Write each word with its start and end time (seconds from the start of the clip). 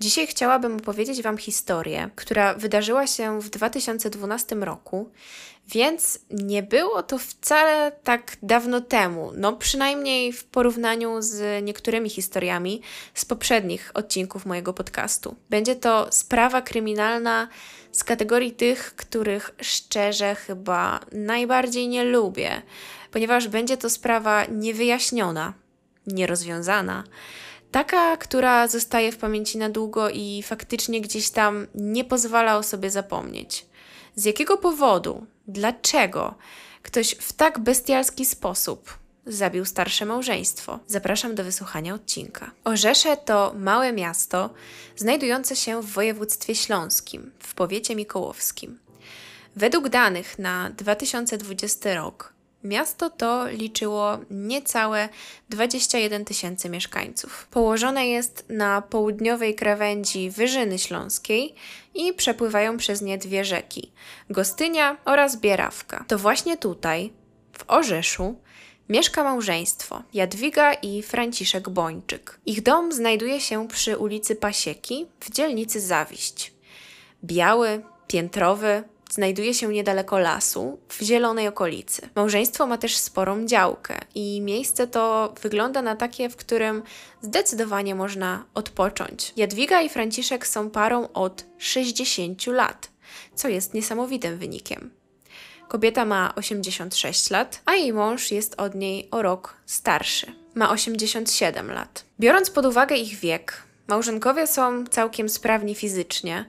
Dzisiaj 0.00 0.26
chciałabym 0.26 0.76
opowiedzieć 0.76 1.22
Wam 1.22 1.38
historię, 1.38 2.10
która 2.16 2.54
wydarzyła 2.54 3.06
się 3.06 3.40
w 3.40 3.50
2012 3.50 4.56
roku, 4.56 5.10
więc 5.66 6.18
nie 6.30 6.62
było 6.62 7.02
to 7.02 7.18
wcale 7.18 7.92
tak 8.04 8.36
dawno 8.42 8.80
temu, 8.80 9.32
no 9.36 9.52
przynajmniej 9.52 10.32
w 10.32 10.44
porównaniu 10.44 11.22
z 11.22 11.64
niektórymi 11.64 12.10
historiami 12.10 12.82
z 13.14 13.24
poprzednich 13.24 13.90
odcinków 13.94 14.46
mojego 14.46 14.72
podcastu. 14.72 15.36
Będzie 15.50 15.76
to 15.76 16.06
sprawa 16.10 16.62
kryminalna 16.62 17.48
z 17.92 18.04
kategorii 18.04 18.52
tych, 18.52 18.94
których 18.96 19.50
szczerze 19.60 20.34
chyba 20.34 21.00
najbardziej 21.12 21.88
nie 21.88 22.04
lubię, 22.04 22.62
ponieważ 23.10 23.48
będzie 23.48 23.76
to 23.76 23.90
sprawa 23.90 24.44
niewyjaśniona, 24.44 25.54
nierozwiązana. 26.06 27.04
Taka, 27.70 28.16
która 28.16 28.68
zostaje 28.68 29.12
w 29.12 29.16
pamięci 29.16 29.58
na 29.58 29.70
długo 29.70 30.10
i 30.10 30.42
faktycznie 30.42 31.00
gdzieś 31.00 31.30
tam 31.30 31.66
nie 31.74 32.04
pozwala 32.04 32.56
o 32.56 32.62
sobie 32.62 32.90
zapomnieć. 32.90 33.66
Z 34.16 34.24
jakiego 34.24 34.56
powodu, 34.58 35.26
dlaczego 35.48 36.34
ktoś 36.82 37.10
w 37.10 37.32
tak 37.32 37.58
bestialski 37.58 38.26
sposób 38.26 38.98
zabił 39.26 39.64
starsze 39.64 40.06
małżeństwo? 40.06 40.78
Zapraszam 40.86 41.34
do 41.34 41.44
wysłuchania 41.44 41.94
odcinka. 41.94 42.50
Orzesze 42.64 43.16
to 43.16 43.54
małe 43.58 43.92
miasto 43.92 44.50
znajdujące 44.96 45.56
się 45.56 45.82
w 45.82 45.86
województwie 45.86 46.54
śląskim, 46.54 47.30
w 47.38 47.54
powiecie 47.54 47.96
mikołowskim. 47.96 48.78
Według 49.56 49.88
danych 49.88 50.38
na 50.38 50.70
2020 50.70 51.94
rok 51.94 52.32
Miasto 52.64 53.10
to 53.10 53.48
liczyło 53.48 54.18
niecałe 54.30 55.08
21 55.48 56.24
tysięcy 56.24 56.68
mieszkańców. 56.68 57.46
Położone 57.50 58.08
jest 58.08 58.44
na 58.48 58.82
południowej 58.82 59.54
krawędzi 59.54 60.30
Wyżyny 60.30 60.78
Śląskiej 60.78 61.54
i 61.94 62.12
przepływają 62.12 62.76
przez 62.76 63.02
nie 63.02 63.18
dwie 63.18 63.44
rzeki 63.44 63.92
Gostynia 64.30 64.96
oraz 65.04 65.36
Bierawka. 65.36 66.04
To 66.08 66.18
właśnie 66.18 66.56
tutaj, 66.56 67.12
w 67.58 67.64
Orzeszu, 67.66 68.34
mieszka 68.88 69.24
małżeństwo 69.24 70.02
Jadwiga 70.14 70.72
i 70.72 71.02
Franciszek 71.02 71.68
Bończyk. 71.68 72.40
Ich 72.46 72.62
dom 72.62 72.92
znajduje 72.92 73.40
się 73.40 73.68
przy 73.68 73.96
ulicy 73.96 74.36
Pasieki 74.36 75.06
w 75.20 75.30
dzielnicy 75.30 75.80
Zawiść. 75.80 76.52
Biały, 77.24 77.82
piętrowy, 78.06 78.84
znajduje 79.10 79.54
się 79.54 79.68
niedaleko 79.68 80.18
lasu, 80.18 80.78
w 80.88 81.02
zielonej 81.02 81.48
okolicy. 81.48 82.08
Małżeństwo 82.14 82.66
ma 82.66 82.78
też 82.78 82.96
sporą 82.96 83.46
działkę 83.46 83.98
i 84.14 84.40
miejsce 84.40 84.86
to 84.86 85.34
wygląda 85.42 85.82
na 85.82 85.96
takie, 85.96 86.28
w 86.28 86.36
którym 86.36 86.82
zdecydowanie 87.22 87.94
można 87.94 88.44
odpocząć. 88.54 89.32
Jadwiga 89.36 89.80
i 89.80 89.88
Franciszek 89.88 90.46
są 90.46 90.70
parą 90.70 91.08
od 91.12 91.44
60 91.58 92.46
lat, 92.46 92.90
co 93.34 93.48
jest 93.48 93.74
niesamowitym 93.74 94.38
wynikiem. 94.38 94.90
Kobieta 95.68 96.04
ma 96.04 96.34
86 96.34 97.30
lat, 97.30 97.62
a 97.64 97.74
jej 97.74 97.92
mąż 97.92 98.30
jest 98.30 98.60
od 98.60 98.74
niej 98.74 99.08
o 99.10 99.22
rok 99.22 99.56
starszy. 99.66 100.32
Ma 100.54 100.70
87 100.70 101.70
lat. 101.70 102.04
Biorąc 102.20 102.50
pod 102.50 102.66
uwagę 102.66 102.96
ich 102.96 103.18
wiek, 103.18 103.62
małżonkowie 103.88 104.46
są 104.46 104.86
całkiem 104.86 105.28
sprawni 105.28 105.74
fizycznie, 105.74 106.44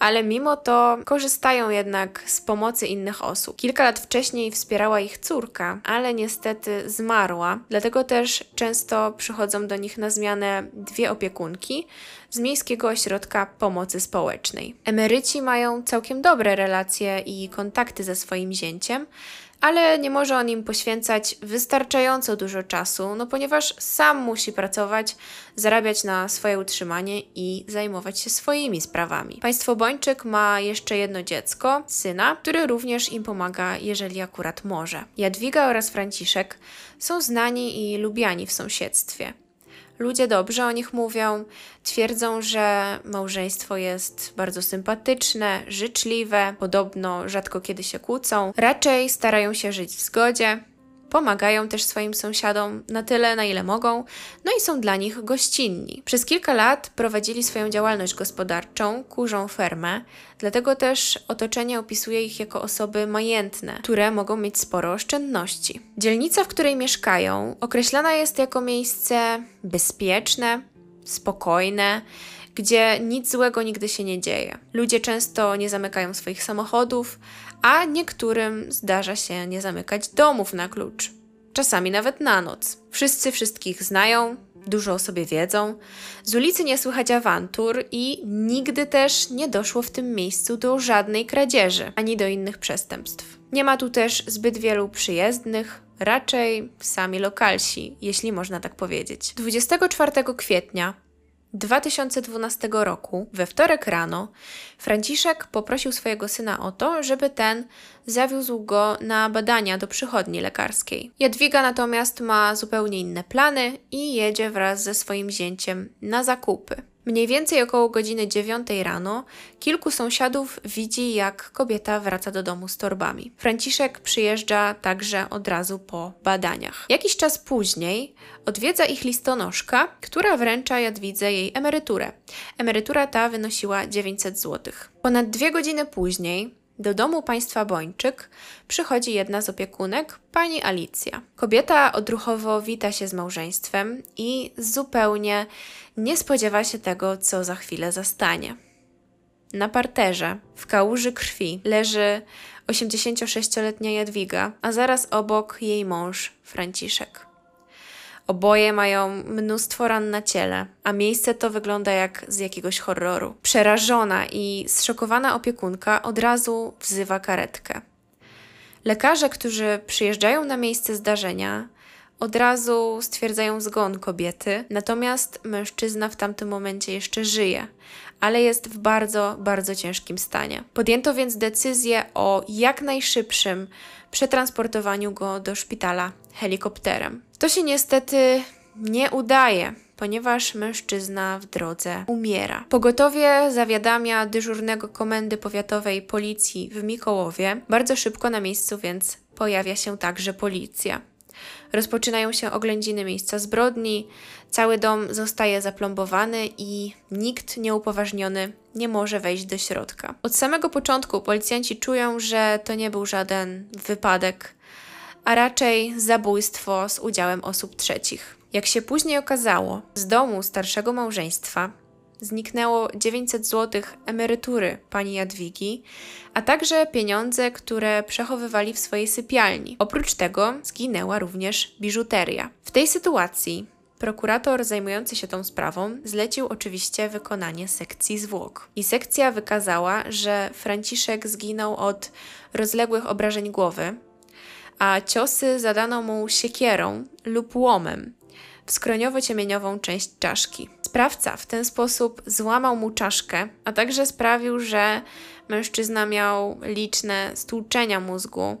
ale 0.00 0.22
mimo 0.22 0.56
to 0.56 0.98
korzystają 1.04 1.70
jednak 1.70 2.22
z 2.26 2.40
pomocy 2.40 2.86
innych 2.86 3.24
osób. 3.24 3.56
Kilka 3.56 3.84
lat 3.84 3.98
wcześniej 4.00 4.50
wspierała 4.50 5.00
ich 5.00 5.18
córka, 5.18 5.80
ale 5.84 6.14
niestety 6.14 6.90
zmarła, 6.90 7.58
dlatego 7.68 8.04
też 8.04 8.44
często 8.54 9.12
przychodzą 9.12 9.66
do 9.66 9.76
nich 9.76 9.98
na 9.98 10.10
zmianę 10.10 10.62
dwie 10.72 11.10
opiekunki 11.10 11.86
z 12.30 12.38
Miejskiego 12.38 12.88
Ośrodka 12.88 13.46
Pomocy 13.46 14.00
Społecznej. 14.00 14.76
Emeryci 14.84 15.42
mają 15.42 15.82
całkiem 15.82 16.22
dobre 16.22 16.56
relacje 16.56 17.18
i 17.18 17.48
kontakty 17.48 18.04
ze 18.04 18.16
swoim 18.16 18.52
zięciem, 18.52 19.06
ale 19.60 19.98
nie 19.98 20.10
może 20.10 20.36
on 20.36 20.48
im 20.48 20.64
poświęcać 20.64 21.36
wystarczająco 21.42 22.36
dużo 22.36 22.62
czasu, 22.62 23.14
no 23.14 23.26
ponieważ 23.26 23.74
sam 23.78 24.18
musi 24.18 24.52
pracować, 24.52 25.16
zarabiać 25.56 26.04
na 26.04 26.28
swoje 26.28 26.58
utrzymanie 26.58 27.20
i 27.34 27.64
zajmować 27.68 28.20
się 28.20 28.30
swoimi 28.30 28.80
sprawami. 28.80 29.38
Państwo 29.42 29.76
Bończyk 29.76 30.24
ma 30.24 30.60
jeszcze 30.60 30.96
jedno 30.96 31.22
dziecko, 31.22 31.82
syna, 31.86 32.36
który 32.36 32.66
również 32.66 33.12
im 33.12 33.22
pomaga, 33.22 33.76
jeżeli 33.76 34.20
akurat 34.20 34.64
może. 34.64 35.04
Jadwiga 35.16 35.66
oraz 35.66 35.90
Franciszek 35.90 36.58
są 36.98 37.20
znani 37.20 37.92
i 37.92 37.98
lubiani 37.98 38.46
w 38.46 38.52
sąsiedztwie. 38.52 39.32
Ludzie 40.00 40.28
dobrze 40.28 40.66
o 40.66 40.72
nich 40.72 40.92
mówią, 40.92 41.44
twierdzą, 41.82 42.42
że 42.42 42.98
małżeństwo 43.04 43.76
jest 43.76 44.32
bardzo 44.36 44.62
sympatyczne, 44.62 45.62
życzliwe, 45.68 46.54
podobno 46.58 47.28
rzadko 47.28 47.60
kiedy 47.60 47.82
się 47.82 47.98
kłócą, 47.98 48.52
raczej 48.56 49.10
starają 49.10 49.54
się 49.54 49.72
żyć 49.72 49.90
w 49.90 50.00
zgodzie, 50.00 50.64
Pomagają 51.10 51.68
też 51.68 51.82
swoim 51.82 52.14
sąsiadom 52.14 52.82
na 52.88 53.02
tyle, 53.02 53.36
na 53.36 53.44
ile 53.44 53.62
mogą, 53.64 54.04
no 54.44 54.52
i 54.58 54.60
są 54.60 54.80
dla 54.80 54.96
nich 54.96 55.24
gościnni. 55.24 56.02
Przez 56.04 56.24
kilka 56.24 56.54
lat 56.54 56.90
prowadzili 56.96 57.42
swoją 57.44 57.68
działalność 57.68 58.14
gospodarczą, 58.14 59.04
kurzą 59.04 59.48
fermę, 59.48 60.00
dlatego 60.38 60.76
też 60.76 61.18
otoczenie 61.28 61.78
opisuje 61.78 62.24
ich 62.24 62.40
jako 62.40 62.62
osoby 62.62 63.06
majętne, 63.06 63.78
które 63.82 64.10
mogą 64.10 64.36
mieć 64.36 64.58
sporo 64.58 64.92
oszczędności. 64.92 65.80
Dzielnica, 65.98 66.44
w 66.44 66.48
której 66.48 66.76
mieszkają, 66.76 67.56
określana 67.60 68.12
jest 68.12 68.38
jako 68.38 68.60
miejsce 68.60 69.42
bezpieczne, 69.64 70.62
spokojne, 71.04 72.02
gdzie 72.54 73.00
nic 73.00 73.30
złego 73.30 73.62
nigdy 73.62 73.88
się 73.88 74.04
nie 74.04 74.20
dzieje. 74.20 74.58
Ludzie 74.72 75.00
często 75.00 75.56
nie 75.56 75.68
zamykają 75.68 76.14
swoich 76.14 76.42
samochodów, 76.42 77.18
a 77.62 77.84
niektórym 77.84 78.72
zdarza 78.72 79.16
się 79.16 79.46
nie 79.46 79.60
zamykać 79.60 80.08
domów 80.08 80.52
na 80.52 80.68
klucz. 80.68 81.10
Czasami 81.52 81.90
nawet 81.90 82.20
na 82.20 82.42
noc. 82.42 82.78
Wszyscy 82.90 83.32
wszystkich 83.32 83.82
znają, 83.82 84.36
dużo 84.66 84.92
o 84.92 84.98
sobie 84.98 85.24
wiedzą. 85.24 85.78
Z 86.24 86.34
ulicy 86.34 86.64
nie 86.64 86.78
słychać 86.78 87.10
awantur 87.10 87.84
i 87.92 88.22
nigdy 88.26 88.86
też 88.86 89.30
nie 89.30 89.48
doszło 89.48 89.82
w 89.82 89.90
tym 89.90 90.14
miejscu 90.14 90.56
do 90.56 90.78
żadnej 90.78 91.26
kradzieży 91.26 91.92
ani 91.96 92.16
do 92.16 92.26
innych 92.26 92.58
przestępstw. 92.58 93.38
Nie 93.52 93.64
ma 93.64 93.76
tu 93.76 93.90
też 93.90 94.24
zbyt 94.26 94.58
wielu 94.58 94.88
przyjezdnych, 94.88 95.82
raczej 95.98 96.72
sami 96.80 97.18
lokalsi, 97.18 97.96
jeśli 98.02 98.32
można 98.32 98.60
tak 98.60 98.74
powiedzieć. 98.74 99.34
24 99.34 100.12
kwietnia 100.36 100.94
2012 101.54 102.68
roku, 102.72 103.26
we 103.32 103.46
wtorek 103.46 103.86
rano, 103.86 104.28
Franciszek 104.78 105.46
poprosił 105.46 105.92
swojego 105.92 106.28
syna 106.28 106.60
o 106.60 106.72
to, 106.72 107.02
żeby 107.02 107.30
ten 107.30 107.66
zawiózł 108.06 108.64
go 108.64 108.96
na 109.00 109.30
badania 109.30 109.78
do 109.78 109.86
przychodni 109.86 110.40
lekarskiej. 110.40 111.12
Jadwiga 111.18 111.62
natomiast 111.62 112.20
ma 112.20 112.56
zupełnie 112.56 113.00
inne 113.00 113.24
plany 113.24 113.78
i 113.90 114.14
jedzie 114.14 114.50
wraz 114.50 114.82
ze 114.82 114.94
swoim 114.94 115.30
zięciem 115.30 115.92
na 116.02 116.24
zakupy. 116.24 116.82
Mniej 117.10 117.26
więcej 117.26 117.62
około 117.62 117.88
godziny 117.88 118.28
9 118.28 118.68
rano 118.82 119.24
kilku 119.60 119.90
sąsiadów 119.90 120.60
widzi, 120.64 121.14
jak 121.14 121.50
kobieta 121.52 122.00
wraca 122.00 122.30
do 122.30 122.42
domu 122.42 122.68
z 122.68 122.76
torbami. 122.76 123.32
Franciszek 123.36 124.00
przyjeżdża 124.00 124.74
także 124.74 125.30
od 125.30 125.48
razu 125.48 125.78
po 125.78 126.12
badaniach. 126.24 126.86
Jakiś 126.88 127.16
czas 127.16 127.38
później 127.38 128.14
odwiedza 128.46 128.84
ich 128.84 129.04
listonoszka, 129.04 129.88
która 130.00 130.36
wręcza 130.36 130.80
Jadwidze 130.80 131.32
jej 131.32 131.52
emeryturę. 131.54 132.12
Emerytura 132.58 133.06
ta 133.06 133.28
wynosiła 133.28 133.86
900 133.86 134.38
zł. 134.38 134.72
Ponad 135.02 135.30
dwie 135.30 135.50
godziny 135.50 135.86
później 135.86 136.60
do 136.80 136.94
domu 136.94 137.22
państwa 137.22 137.64
Bończyk 137.64 138.30
przychodzi 138.68 139.14
jedna 139.14 139.42
z 139.42 139.48
opiekunek, 139.48 140.18
pani 140.32 140.62
Alicja. 140.62 141.20
Kobieta 141.36 141.92
odruchowo 141.92 142.62
wita 142.62 142.92
się 142.92 143.08
z 143.08 143.12
małżeństwem 143.12 144.02
i 144.16 144.52
zupełnie 144.58 145.46
nie 146.00 146.16
spodziewa 146.16 146.64
się 146.64 146.78
tego, 146.78 147.16
co 147.16 147.44
za 147.44 147.54
chwilę 147.54 147.92
zastanie. 147.92 148.56
Na 149.52 149.68
parterze, 149.68 150.38
w 150.56 150.66
kałuży 150.66 151.12
krwi, 151.12 151.60
leży 151.64 152.22
86-letnia 152.66 153.90
Jadwiga, 153.90 154.52
a 154.62 154.72
zaraz 154.72 155.08
obok 155.10 155.58
jej 155.60 155.84
mąż 155.84 156.32
Franciszek. 156.42 157.26
Oboje 158.26 158.72
mają 158.72 159.22
mnóstwo 159.24 159.88
ran 159.88 160.10
na 160.10 160.22
ciele, 160.22 160.66
a 160.84 160.92
miejsce 160.92 161.34
to 161.34 161.50
wygląda 161.50 161.92
jak 161.92 162.24
z 162.28 162.38
jakiegoś 162.38 162.78
horroru. 162.78 163.34
Przerażona 163.42 164.26
i 164.26 164.64
zszokowana 164.68 165.34
opiekunka 165.34 166.02
od 166.02 166.18
razu 166.18 166.74
wzywa 166.80 167.20
karetkę. 167.20 167.80
Lekarze, 168.84 169.28
którzy 169.28 169.80
przyjeżdżają 169.86 170.44
na 170.44 170.56
miejsce 170.56 170.96
zdarzenia, 170.96 171.68
od 172.20 172.36
razu 172.36 172.98
stwierdzają 173.02 173.60
zgon 173.60 173.98
kobiety, 173.98 174.64
natomiast 174.70 175.40
mężczyzna 175.44 176.08
w 176.08 176.16
tamtym 176.16 176.48
momencie 176.48 176.92
jeszcze 176.92 177.24
żyje, 177.24 177.66
ale 178.20 178.42
jest 178.42 178.68
w 178.68 178.78
bardzo, 178.78 179.36
bardzo 179.38 179.74
ciężkim 179.74 180.18
stanie. 180.18 180.64
Podjęto 180.74 181.14
więc 181.14 181.36
decyzję 181.36 182.04
o 182.14 182.44
jak 182.48 182.82
najszybszym 182.82 183.66
przetransportowaniu 184.10 185.12
go 185.12 185.40
do 185.40 185.54
szpitala 185.54 186.12
helikopterem. 186.34 187.22
To 187.38 187.48
się 187.48 187.62
niestety 187.62 188.42
nie 188.76 189.10
udaje. 189.10 189.74
ponieważ 190.00 190.54
mężczyzna 190.54 191.38
w 191.38 191.46
drodze 191.46 192.04
umiera. 192.06 192.64
Pogotowie 192.68 193.50
zawiadamia 193.50 194.26
dyżurnego 194.26 194.88
komendy 194.88 195.36
powiatowej 195.36 196.02
policji 196.02 196.70
w 196.72 196.84
Mikołowie. 196.84 197.60
Bardzo 197.68 197.96
szybko 197.96 198.30
na 198.30 198.40
miejscu 198.40 198.78
więc 198.78 199.18
pojawia 199.34 199.76
się 199.76 199.98
także 199.98 200.34
policja. 200.34 201.00
Rozpoczynają 201.72 202.32
się 202.32 202.50
oględziny 202.50 203.04
miejsca 203.04 203.38
zbrodni, 203.38 204.08
cały 204.50 204.78
dom 204.78 205.14
zostaje 205.14 205.62
zaplombowany 205.62 206.48
i 206.58 206.94
nikt 207.10 207.56
nieupoważniony 207.56 208.52
nie 208.74 208.88
może 208.88 209.20
wejść 209.20 209.44
do 209.44 209.58
środka. 209.58 210.14
Od 210.22 210.36
samego 210.36 210.68
początku 210.68 211.20
policjanci 211.20 211.76
czują, 211.76 212.20
że 212.20 212.60
to 212.64 212.74
nie 212.74 212.90
był 212.90 213.06
żaden 213.06 213.68
wypadek, 213.86 214.54
a 215.24 215.34
raczej 215.34 216.00
zabójstwo 216.00 216.88
z 216.88 216.98
udziałem 216.98 217.44
osób 217.44 217.76
trzecich. 217.76 218.36
Jak 218.52 218.66
się 218.66 218.82
później 218.82 219.18
okazało, 219.18 219.82
z 219.94 220.06
domu 220.06 220.42
starszego 220.42 220.92
małżeństwa 220.92 221.70
zniknęło 222.20 222.88
900 222.94 223.46
zł 223.46 223.82
emerytury 224.06 224.78
pani 224.90 225.12
Jadwigi, 225.12 225.82
a 226.34 226.42
także 226.42 226.86
pieniądze, 226.86 227.50
które 227.50 228.02
przechowywali 228.02 228.72
w 228.72 228.78
swojej 228.78 229.08
sypialni. 229.08 229.76
Oprócz 229.78 230.14
tego 230.14 230.54
zginęła 230.62 231.18
również 231.18 231.76
biżuteria. 231.80 232.50
W 232.62 232.70
tej 232.70 232.88
sytuacji 232.88 233.66
Prokurator 234.00 234.64
zajmujący 234.64 235.16
się 235.16 235.28
tą 235.28 235.44
sprawą 235.44 235.96
zlecił 236.04 236.46
oczywiście 236.46 237.08
wykonanie 237.08 237.68
sekcji 237.68 238.18
zwłok. 238.18 238.68
I 238.76 238.84
sekcja 238.84 239.32
wykazała, 239.32 240.04
że 240.08 240.50
Franciszek 240.52 241.28
zginął 241.28 241.76
od 241.76 242.12
rozległych 242.54 243.06
obrażeń 243.06 243.50
głowy, 243.50 243.94
a 244.78 245.00
ciosy 245.00 245.60
zadano 245.60 246.02
mu 246.02 246.28
siekierą 246.28 247.04
lub 247.24 247.56
łomem 247.56 248.14
w 248.66 248.72
skroniowo-ciemieniową 248.72 249.80
część 249.80 250.10
czaszki. 250.18 250.68
Sprawca 250.90 251.36
w 251.36 251.46
ten 251.46 251.64
sposób 251.64 252.22
złamał 252.26 252.76
mu 252.76 252.90
czaszkę, 252.90 253.48
a 253.64 253.72
także 253.72 254.06
sprawił, 254.06 254.60
że 254.60 255.02
mężczyzna 255.48 256.06
miał 256.06 256.60
liczne 256.62 257.30
stłuczenia 257.34 258.00
mózgu, 258.00 258.56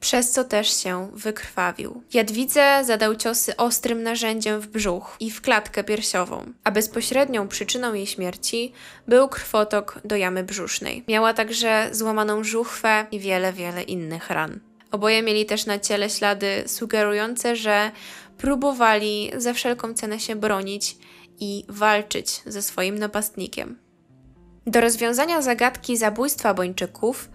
przez 0.00 0.30
co 0.30 0.44
też 0.44 0.82
się 0.82 1.10
wykrwawił. 1.12 2.02
Jadwidze 2.14 2.82
zadał 2.84 3.16
ciosy 3.16 3.56
ostrym 3.56 4.02
narzędziem 4.02 4.60
w 4.60 4.66
brzuch 4.66 5.16
i 5.20 5.30
w 5.30 5.40
klatkę 5.40 5.84
piersiową, 5.84 6.52
a 6.64 6.70
bezpośrednią 6.70 7.48
przyczyną 7.48 7.94
jej 7.94 8.06
śmierci 8.06 8.72
był 9.08 9.28
krwotok 9.28 10.00
do 10.04 10.16
jamy 10.16 10.44
brzusznej. 10.44 11.04
Miała 11.08 11.34
także 11.34 11.88
złamaną 11.92 12.44
żuchwę 12.44 13.06
i 13.12 13.20
wiele, 13.20 13.52
wiele 13.52 13.82
innych 13.82 14.30
ran. 14.30 14.60
Oboje 14.90 15.22
mieli 15.22 15.46
też 15.46 15.66
na 15.66 15.78
ciele 15.78 16.10
ślady 16.10 16.64
sugerujące, 16.66 17.56
że 17.56 17.90
próbowali 18.38 19.30
za 19.36 19.52
wszelką 19.52 19.94
cenę 19.94 20.20
się 20.20 20.36
bronić 20.36 20.96
i 21.42 21.64
walczyć 21.68 22.42
ze 22.46 22.62
swoim 22.62 22.98
napastnikiem. 22.98 23.78
Do 24.66 24.80
rozwiązania 24.80 25.42
zagadki 25.42 25.96
zabójstwa 25.96 26.54
Bończyków 26.54 27.28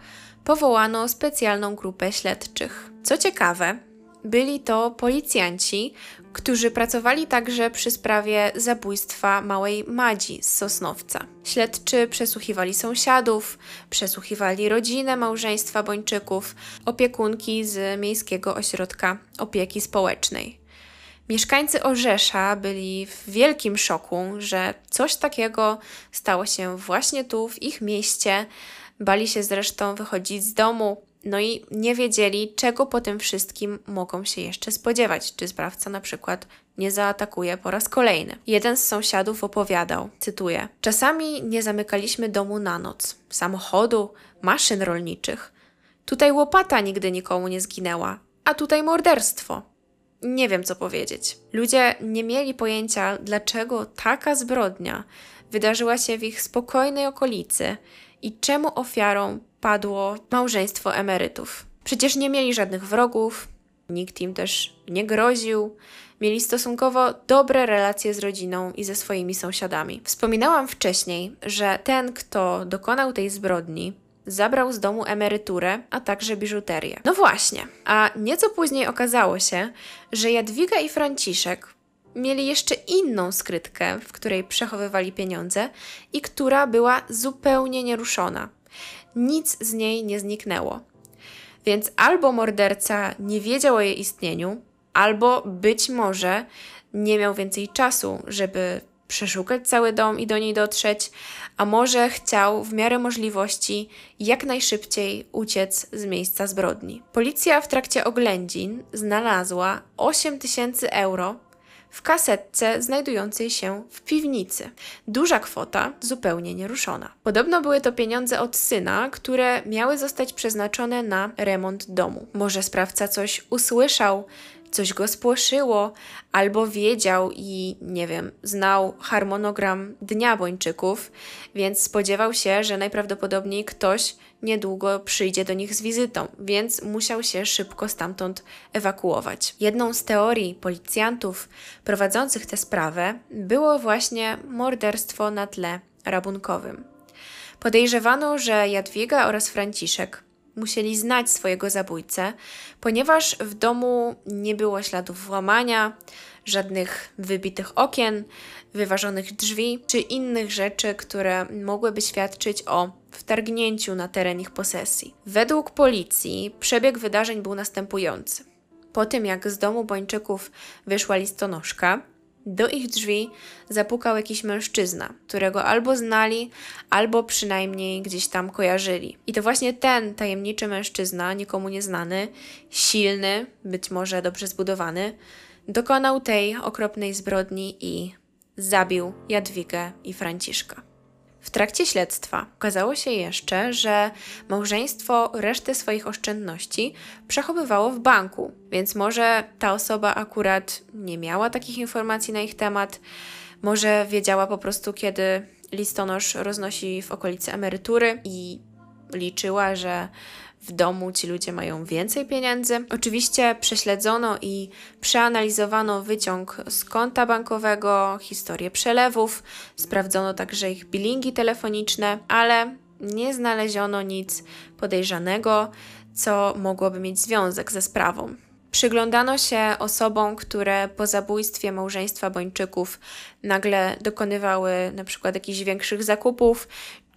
powołano 0.44 1.08
specjalną 1.08 1.76
grupę 1.76 2.12
śledczych. 2.12 2.92
Co 3.04 3.18
ciekawe, 3.18 3.80
byli 4.24 4.60
to 4.60 4.92
policjanci, 4.92 5.94
którzy 6.34 6.72
pracowali 6.72 7.28
także 7.28 7.70
przy 7.70 7.92
sprawie 7.92 8.52
zabójstwa 8.56 9.42
małej 9.42 9.84
Madzi 9.88 10.40
z 10.44 10.56
Sosnowca. 10.56 11.26
Śledczy 11.44 12.08
przesłuchiwali 12.08 12.74
sąsiadów, 12.74 13.58
przesłuchiwali 13.90 14.70
rodzinę 14.70 15.16
małżeństwa 15.16 15.84
Bończyków, 15.84 16.56
opiekunki 16.86 17.66
z 17.66 18.00
Miejskiego 18.02 18.56
Ośrodka 18.56 19.18
Opieki 19.38 19.82
Społecznej. 19.82 20.57
Mieszkańcy 21.30 21.84
Orzesza 21.84 22.56
byli 22.56 23.06
w 23.06 23.30
wielkim 23.30 23.78
szoku, 23.78 24.26
że 24.38 24.74
coś 24.90 25.16
takiego 25.16 25.78
stało 26.12 26.46
się 26.46 26.78
właśnie 26.78 27.24
tu, 27.24 27.48
w 27.48 27.64
ich 27.64 27.82
mieście. 27.82 28.46
Bali 29.00 29.28
się 29.28 29.44
zresztą 29.44 29.96
wychodzić 29.96 30.44
z 30.44 30.54
domu, 30.54 31.02
no 31.24 31.40
i 31.40 31.66
nie 31.72 31.96
wiedzieli, 31.96 32.54
czego 32.56 32.86
po 32.86 33.02
tym 33.02 33.20
wszystkim 33.20 33.80
mogą 33.88 34.26
się 34.26 34.42
jeszcze 34.42 34.72
spodziewać. 34.72 35.36
Czy 35.36 35.48
sprawca 35.48 35.90
na 35.90 36.02
przykład 36.02 36.48
nie 36.78 36.92
zaatakuje 36.92 37.58
po 37.58 37.72
raz 37.72 37.90
kolejny. 37.90 38.38
Jeden 38.48 38.78
z 38.78 38.84
sąsiadów 38.84 39.44
opowiadał, 39.44 40.10
cytuję: 40.20 40.68
Czasami 40.82 41.44
nie 41.44 41.64
zamykaliśmy 41.64 42.30
domu 42.30 42.60
na 42.60 42.80
noc, 42.80 43.16
samochodu, 43.30 44.14
maszyn 44.42 44.82
rolniczych. 44.82 45.54
Tutaj 46.06 46.32
łopata 46.32 46.82
nigdy 46.82 47.12
nikomu 47.12 47.48
nie 47.48 47.62
zginęła, 47.62 48.20
a 48.46 48.54
tutaj 48.54 48.84
morderstwo. 48.84 49.77
Nie 50.22 50.50
wiem, 50.50 50.64
co 50.64 50.76
powiedzieć. 50.76 51.38
Ludzie 51.54 51.96
nie 52.02 52.24
mieli 52.24 52.54
pojęcia, 52.54 53.18
dlaczego 53.18 53.86
taka 53.86 54.36
zbrodnia 54.36 55.04
wydarzyła 55.52 55.98
się 55.98 56.18
w 56.18 56.24
ich 56.24 56.42
spokojnej 56.42 57.06
okolicy 57.06 57.78
i 58.22 58.40
czemu 58.40 58.80
ofiarą 58.80 59.40
padło 59.62 60.16
małżeństwo 60.32 60.96
emerytów. 60.96 61.66
Przecież 61.84 62.16
nie 62.16 62.30
mieli 62.30 62.54
żadnych 62.54 62.88
wrogów, 62.88 63.48
nikt 63.90 64.22
im 64.22 64.34
też 64.34 64.76
nie 64.90 65.06
groził, 65.06 65.76
mieli 66.22 66.42
stosunkowo 66.42 67.14
dobre 67.28 67.66
relacje 67.66 68.14
z 68.14 68.20
rodziną 68.20 68.72
i 68.72 68.84
ze 68.84 68.96
swoimi 68.96 69.36
sąsiadami. 69.36 70.02
Wspominałam 70.04 70.68
wcześniej, 70.68 71.36
że 71.46 71.80
ten, 71.84 72.14
kto 72.14 72.66
dokonał 72.66 73.14
tej 73.14 73.30
zbrodni, 73.30 73.94
zabrał 74.28 74.74
z 74.74 74.80
domu 74.80 75.06
emeryturę, 75.06 75.80
a 75.90 76.00
także 76.00 76.38
biżuterię. 76.38 77.00
No 77.06 77.14
właśnie, 77.14 77.68
a 77.86 78.10
nieco 78.16 78.50
później 78.50 78.88
okazało 78.88 79.40
się, 79.40 79.70
że 80.12 80.32
Jadwiga 80.32 80.80
i 80.80 80.90
Franciszek 80.90 81.74
mieli 82.16 82.48
jeszcze 82.48 82.76
inną 82.76 83.32
skrytkę, 83.32 84.00
w 84.00 84.12
której 84.12 84.44
przechowywali 84.44 85.12
pieniądze 85.12 85.70
i 86.14 86.22
która 86.22 86.68
była 86.68 87.02
zupełnie 87.10 87.84
nieruszona. 87.84 88.50
Nic 89.16 89.58
z 89.62 89.74
niej 89.74 90.06
nie 90.06 90.20
zniknęło. 90.20 90.80
Więc 91.66 91.92
albo 91.96 92.32
morderca 92.32 93.16
nie 93.20 93.42
wiedział 93.42 93.76
o 93.76 93.82
jej 93.82 94.00
istnieniu, 94.00 94.62
albo 94.94 95.42
być 95.46 95.90
może 95.90 96.46
nie 96.94 97.20
miał 97.20 97.34
więcej 97.34 97.68
czasu, 97.68 98.22
żeby 98.28 98.82
przeszukać 99.08 99.68
cały 99.68 99.94
dom 99.94 100.20
i 100.20 100.28
do 100.28 100.38
niej 100.38 100.54
dotrzeć, 100.54 101.12
a 101.58 101.66
może 101.66 102.10
chciał 102.10 102.64
w 102.64 102.74
miarę 102.74 103.00
możliwości 103.00 103.90
jak 104.20 104.44
najszybciej 104.44 105.28
uciec 105.32 105.88
z 105.94 106.06
miejsca 106.06 106.48
zbrodni. 106.48 107.02
Policja 107.14 107.62
w 107.62 107.68
trakcie 107.68 108.04
oględzin 108.04 108.84
znalazła 108.94 109.82
8 109.98 110.40
tysięcy 110.40 110.92
euro 110.92 111.36
w 111.90 112.02
kasetce 112.02 112.82
znajdującej 112.82 113.50
się 113.50 113.84
w 113.90 114.02
piwnicy. 114.02 114.70
Duża 115.08 115.40
kwota, 115.40 115.94
zupełnie 116.02 116.56
nieruszona. 116.56 117.14
Podobno 117.24 117.62
były 117.62 117.82
to 117.82 117.92
pieniądze 117.92 118.40
od 118.40 118.56
syna, 118.56 119.10
które 119.10 119.62
miały 119.66 119.98
zostać 119.98 120.34
przeznaczone 120.34 121.04
na 121.04 121.32
remont 121.38 121.92
domu. 121.92 122.28
Może 122.34 122.64
sprawca 122.64 123.08
coś 123.08 123.46
usłyszał, 123.50 124.26
coś 124.72 124.94
go 124.94 125.08
spłoszyło, 125.08 125.94
albo 126.32 126.68
wiedział 126.68 127.32
i 127.36 127.78
nie 127.82 128.08
wiem, 128.08 128.32
znał 128.44 128.94
harmonogram 129.00 129.96
dnia 130.02 130.38
Bończyków, 130.38 131.12
więc 131.56 131.80
spodziewał 131.80 132.34
się, 132.34 132.64
że 132.64 132.78
najprawdopodobniej 132.78 133.66
ktoś 133.66 134.16
niedługo 134.44 135.00
przyjdzie 135.00 135.46
do 135.46 135.54
nich 135.54 135.76
z 135.76 135.82
wizytą, 135.82 136.28
więc 136.40 136.82
musiał 136.82 137.24
się 137.24 137.46
szybko 137.46 137.90
stamtąd 137.90 138.44
ewakuować. 138.74 139.56
Jedną 139.60 139.94
z 139.94 140.04
teorii 140.04 140.56
policjantów 140.56 141.50
prowadzących 141.84 142.46
tę 142.46 142.58
sprawę 142.58 143.20
było 143.32 143.80
właśnie 143.80 144.38
morderstwo 144.48 145.32
na 145.32 145.48
tle 145.48 145.80
rabunkowym. 146.06 146.84
Podejrzewano, 147.60 148.38
że 148.38 148.70
Jadwiga 148.70 149.28
oraz 149.28 149.50
Franciszek 149.50 150.27
musieli 150.58 150.98
znać 150.98 151.30
swojego 151.30 151.70
zabójcę, 151.70 152.34
ponieważ 152.82 153.36
w 153.40 153.54
domu 153.54 154.16
nie 154.26 154.56
było 154.56 154.82
śladów 154.84 155.26
włamania, 155.26 155.98
żadnych 156.46 157.14
wybitych 157.18 157.78
okien, 157.78 158.24
wyważonych 158.74 159.36
drzwi 159.36 159.84
czy 159.88 160.00
innych 160.00 160.52
rzeczy, 160.52 160.96
które 160.96 161.46
mogłyby 161.46 162.02
świadczyć 162.02 162.64
o 162.68 162.92
wtargnięciu 163.12 163.96
na 163.96 164.08
teren 164.08 164.40
ich 164.40 164.52
posesji. 164.52 165.14
Według 165.26 165.72
policji 165.72 166.56
przebieg 166.60 166.98
wydarzeń 166.98 167.42
był 167.42 167.56
następujący. 167.56 168.44
Po 168.94 169.06
tym, 169.06 169.26
jak 169.26 169.52
z 169.52 169.58
domu 169.58 169.84
Bończyków 169.84 170.52
wyszła 170.88 171.16
listonoszka, 171.16 172.02
do 172.48 172.70
ich 172.70 172.88
drzwi 172.88 173.30
zapukał 173.70 174.18
jakiś 174.18 174.44
mężczyzna, 174.44 175.14
którego 175.28 175.64
albo 175.64 175.98
znali, 175.98 176.50
albo 176.90 177.24
przynajmniej 177.24 178.02
gdzieś 178.02 178.28
tam 178.28 178.50
kojarzyli. 178.50 179.18
I 179.28 179.34
to 179.34 179.42
właśnie 179.42 179.74
ten 179.74 180.16
tajemniczy 180.16 180.68
mężczyzna, 180.68 181.34
nikomu 181.34 181.70
nieznany, 181.70 182.28
silny, 182.70 183.46
być 183.64 183.92
może 183.92 184.22
dobrze 184.22 184.48
zbudowany, 184.48 185.18
dokonał 185.68 186.22
tej 186.22 186.58
okropnej 186.58 187.14
zbrodni 187.14 187.78
i 187.80 188.16
zabił 188.58 189.14
Jadwigę 189.30 189.92
i 190.04 190.14
Franciszka. 190.14 190.87
W 191.48 191.50
trakcie 191.50 191.86
śledztwa 191.86 192.46
okazało 192.58 192.96
się 192.96 193.12
jeszcze, 193.12 193.74
że 193.74 194.12
małżeństwo 194.50 195.32
resztę 195.34 195.76
swoich 195.76 196.08
oszczędności 196.08 196.94
przechowywało 197.28 197.90
w 197.90 198.00
banku, 198.00 198.52
więc 198.72 198.96
może 198.96 199.44
ta 199.60 199.74
osoba 199.74 200.16
akurat 200.16 200.82
nie 200.94 201.18
miała 201.18 201.50
takich 201.50 201.78
informacji 201.78 202.34
na 202.34 202.42
ich 202.42 202.56
temat, 202.56 203.00
Może 203.62 204.06
wiedziała 204.10 204.48
po 204.48 204.58
prostu, 204.58 204.94
kiedy 204.94 205.48
listonosz 205.72 206.36
roznosi 206.36 207.02
w 207.02 207.12
okolicy 207.12 207.54
emerytury 207.54 208.22
i 208.24 208.60
liczyła, 209.14 209.76
że 209.76 210.08
w 210.62 210.72
domu 210.72 211.12
ci 211.12 211.28
ludzie 211.28 211.52
mają 211.54 211.86
więcej 211.86 212.26
pieniędzy. 212.26 212.86
Oczywiście 212.90 213.56
prześledzono 213.62 214.38
i 214.42 214.70
przeanalizowano 215.02 216.02
wyciąg 216.02 216.58
z 216.70 216.86
konta 216.86 217.26
bankowego, 217.26 218.18
historię 218.22 218.72
przelewów, 218.72 219.44
sprawdzono 219.76 220.34
także 220.34 220.72
ich 220.72 220.86
bilingi 220.86 221.34
telefoniczne, 221.34 222.20
ale 222.28 222.76
nie 223.02 223.34
znaleziono 223.34 224.02
nic 224.02 224.44
podejrzanego, 224.78 225.72
co 226.14 226.54
mogłoby 226.58 227.00
mieć 227.00 227.20
związek 227.20 227.72
ze 227.72 227.82
sprawą. 227.82 228.36
Przyglądano 228.72 229.38
się 229.38 229.76
osobom, 229.80 230.36
które 230.36 230.90
po 230.96 231.08
zabójstwie 231.08 231.72
małżeństwa 231.72 232.30
Bończyków 232.30 233.00
nagle 233.44 233.98
dokonywały 234.02 234.72
na 234.96 235.04
przykład 235.04 235.36
jakichś 235.36 235.60
większych 235.60 236.04
zakupów, 236.04 236.68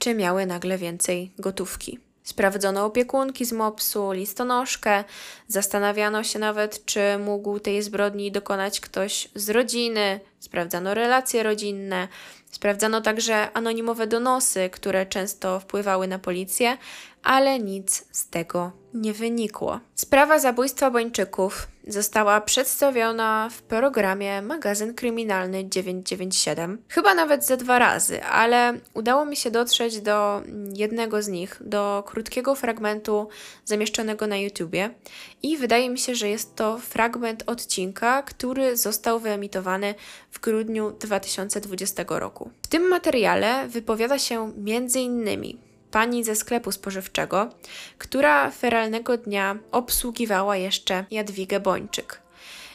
czy 0.01 0.15
miały 0.15 0.47
nagle 0.47 0.79
więcej 0.79 1.31
gotówki. 1.39 1.99
Sprawdzono 2.23 2.85
opiekunki 2.85 3.45
z 3.45 3.53
mopsu, 3.53 4.13
listonoszkę, 4.13 5.05
zastanawiano 5.49 6.25
się 6.25 6.39
nawet, 6.39 6.85
czy 6.85 7.01
mógł 7.19 7.59
tej 7.59 7.83
zbrodni 7.83 8.33
dokonać 8.33 8.81
ktoś 8.81 9.29
z 9.35 9.51
rodziny, 9.51 10.21
sprawdzano 10.39 10.95
relacje 10.95 11.43
rodzinne, 11.43 12.09
sprawdzano 12.51 13.01
także 13.01 13.53
anonimowe 13.53 14.07
donosy, 14.07 14.71
które 14.71 15.07
często 15.07 15.61
wpływały 15.61 16.09
na 16.09 16.19
policję, 16.19 16.79
ale 17.23 17.59
nic 17.59 18.05
z 18.13 18.29
tego 18.29 18.73
nie 18.95 19.13
wynikło. 19.13 19.81
Sprawa 19.95 20.39
zabójstwa 20.39 20.91
Bończyków 20.91 21.69
została 21.87 22.41
przedstawiona 22.41 23.49
w 23.53 23.63
programie 23.63 24.43
Magazyn 24.43 24.95
Kryminalny 24.95 25.69
997, 25.69 26.83
chyba 26.89 27.15
nawet 27.15 27.45
ze 27.45 27.57
dwa 27.57 27.79
razy, 27.79 28.25
ale 28.25 28.73
udało 28.95 29.25
mi 29.25 29.37
się 29.37 29.51
dotrzeć 29.51 30.01
do 30.01 30.43
jednego 30.75 31.23
z 31.23 31.29
nich, 31.29 31.57
do 31.61 32.05
krótkiego 32.07 32.55
fragmentu 32.55 33.29
zamieszczonego 33.65 34.27
na 34.27 34.37
YouTubie 34.37 34.91
i 35.43 35.57
wydaje 35.57 35.91
mi 35.91 35.99
się, 35.99 36.15
że 36.15 36.29
jest 36.29 36.57
to 36.57 36.79
fragment 36.79 37.43
odcinka, 37.47 38.23
który 38.23 38.77
został 38.77 39.21
wyemitowany 39.21 39.95
w 40.31 40.41
grudniu 40.41 40.91
2020 40.91 42.05
roku. 42.09 42.51
W 42.63 42.67
tym 42.67 42.89
materiale 42.89 43.69
wypowiada 43.69 44.19
się 44.19 44.53
między 44.57 45.01
innymi 45.01 45.70
pani 45.91 46.25
ze 46.25 46.37
sklepu 46.37 46.73
spożywczego, 46.73 47.51
która 47.99 48.51
feralnego 48.51 49.17
dnia 49.17 49.59
obsługiwała 49.73 50.57
jeszcze 50.57 51.05
Jadwigę 51.11 51.61
Bończyk. 51.61 52.23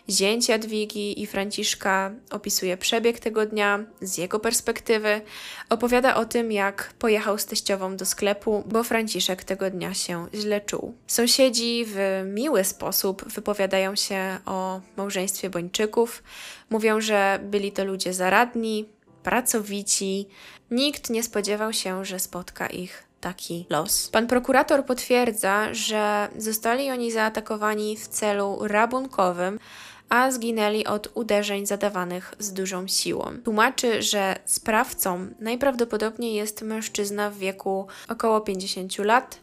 Zięć 0.09 0.49
Jadwigi 0.49 1.21
i 1.21 1.27
Franciszka 1.27 2.11
opisuje 2.31 2.77
przebieg 2.77 3.19
tego 3.19 3.45
dnia 3.45 3.79
z 4.01 4.17
jego 4.17 4.39
perspektywy. 4.39 5.21
Opowiada 5.69 6.15
o 6.15 6.25
tym, 6.25 6.51
jak 6.51 6.93
pojechał 6.99 7.37
z 7.37 7.45
teściową 7.45 7.97
do 7.97 8.05
sklepu, 8.05 8.63
bo 8.65 8.83
Franciszek 8.83 9.43
tego 9.43 9.69
dnia 9.69 9.93
się 9.93 10.27
źle 10.33 10.61
czuł. 10.61 10.93
Sąsiedzi 11.07 11.85
w 11.87 12.23
miły 12.25 12.63
sposób 12.63 13.25
wypowiadają 13.33 13.95
się 13.95 14.37
o 14.45 14.81
małżeństwie 14.97 15.49
Bończyków. 15.49 16.23
Mówią, 16.69 17.01
że 17.01 17.39
byli 17.43 17.71
to 17.71 17.85
ludzie 17.85 18.13
zaradni, 18.13 18.89
pracowici. 19.25 20.27
Nikt 20.71 21.09
nie 21.09 21.23
spodziewał 21.23 21.73
się, 21.73 22.05
że 22.05 22.19
spotka 22.19 22.67
ich 22.67 23.03
taki 23.21 23.65
los. 23.69 24.09
Pan 24.09 24.27
prokurator 24.27 24.85
potwierdza, 24.85 25.73
że 25.73 26.27
zostali 26.37 26.91
oni 26.91 27.11
zaatakowani 27.11 27.97
w 27.97 28.07
celu 28.07 28.57
rabunkowym, 28.61 29.59
a 30.09 30.31
zginęli 30.31 30.85
od 30.85 31.09
uderzeń 31.13 31.65
zadawanych 31.65 32.33
z 32.39 32.53
dużą 32.53 32.87
siłą. 32.87 33.25
Tłumaczy, 33.43 34.01
że 34.01 34.35
sprawcą 34.45 35.27
najprawdopodobniej 35.39 36.33
jest 36.33 36.61
mężczyzna 36.61 37.29
w 37.29 37.37
wieku 37.37 37.87
około 38.09 38.41
50 38.41 38.97
lat. 38.97 39.39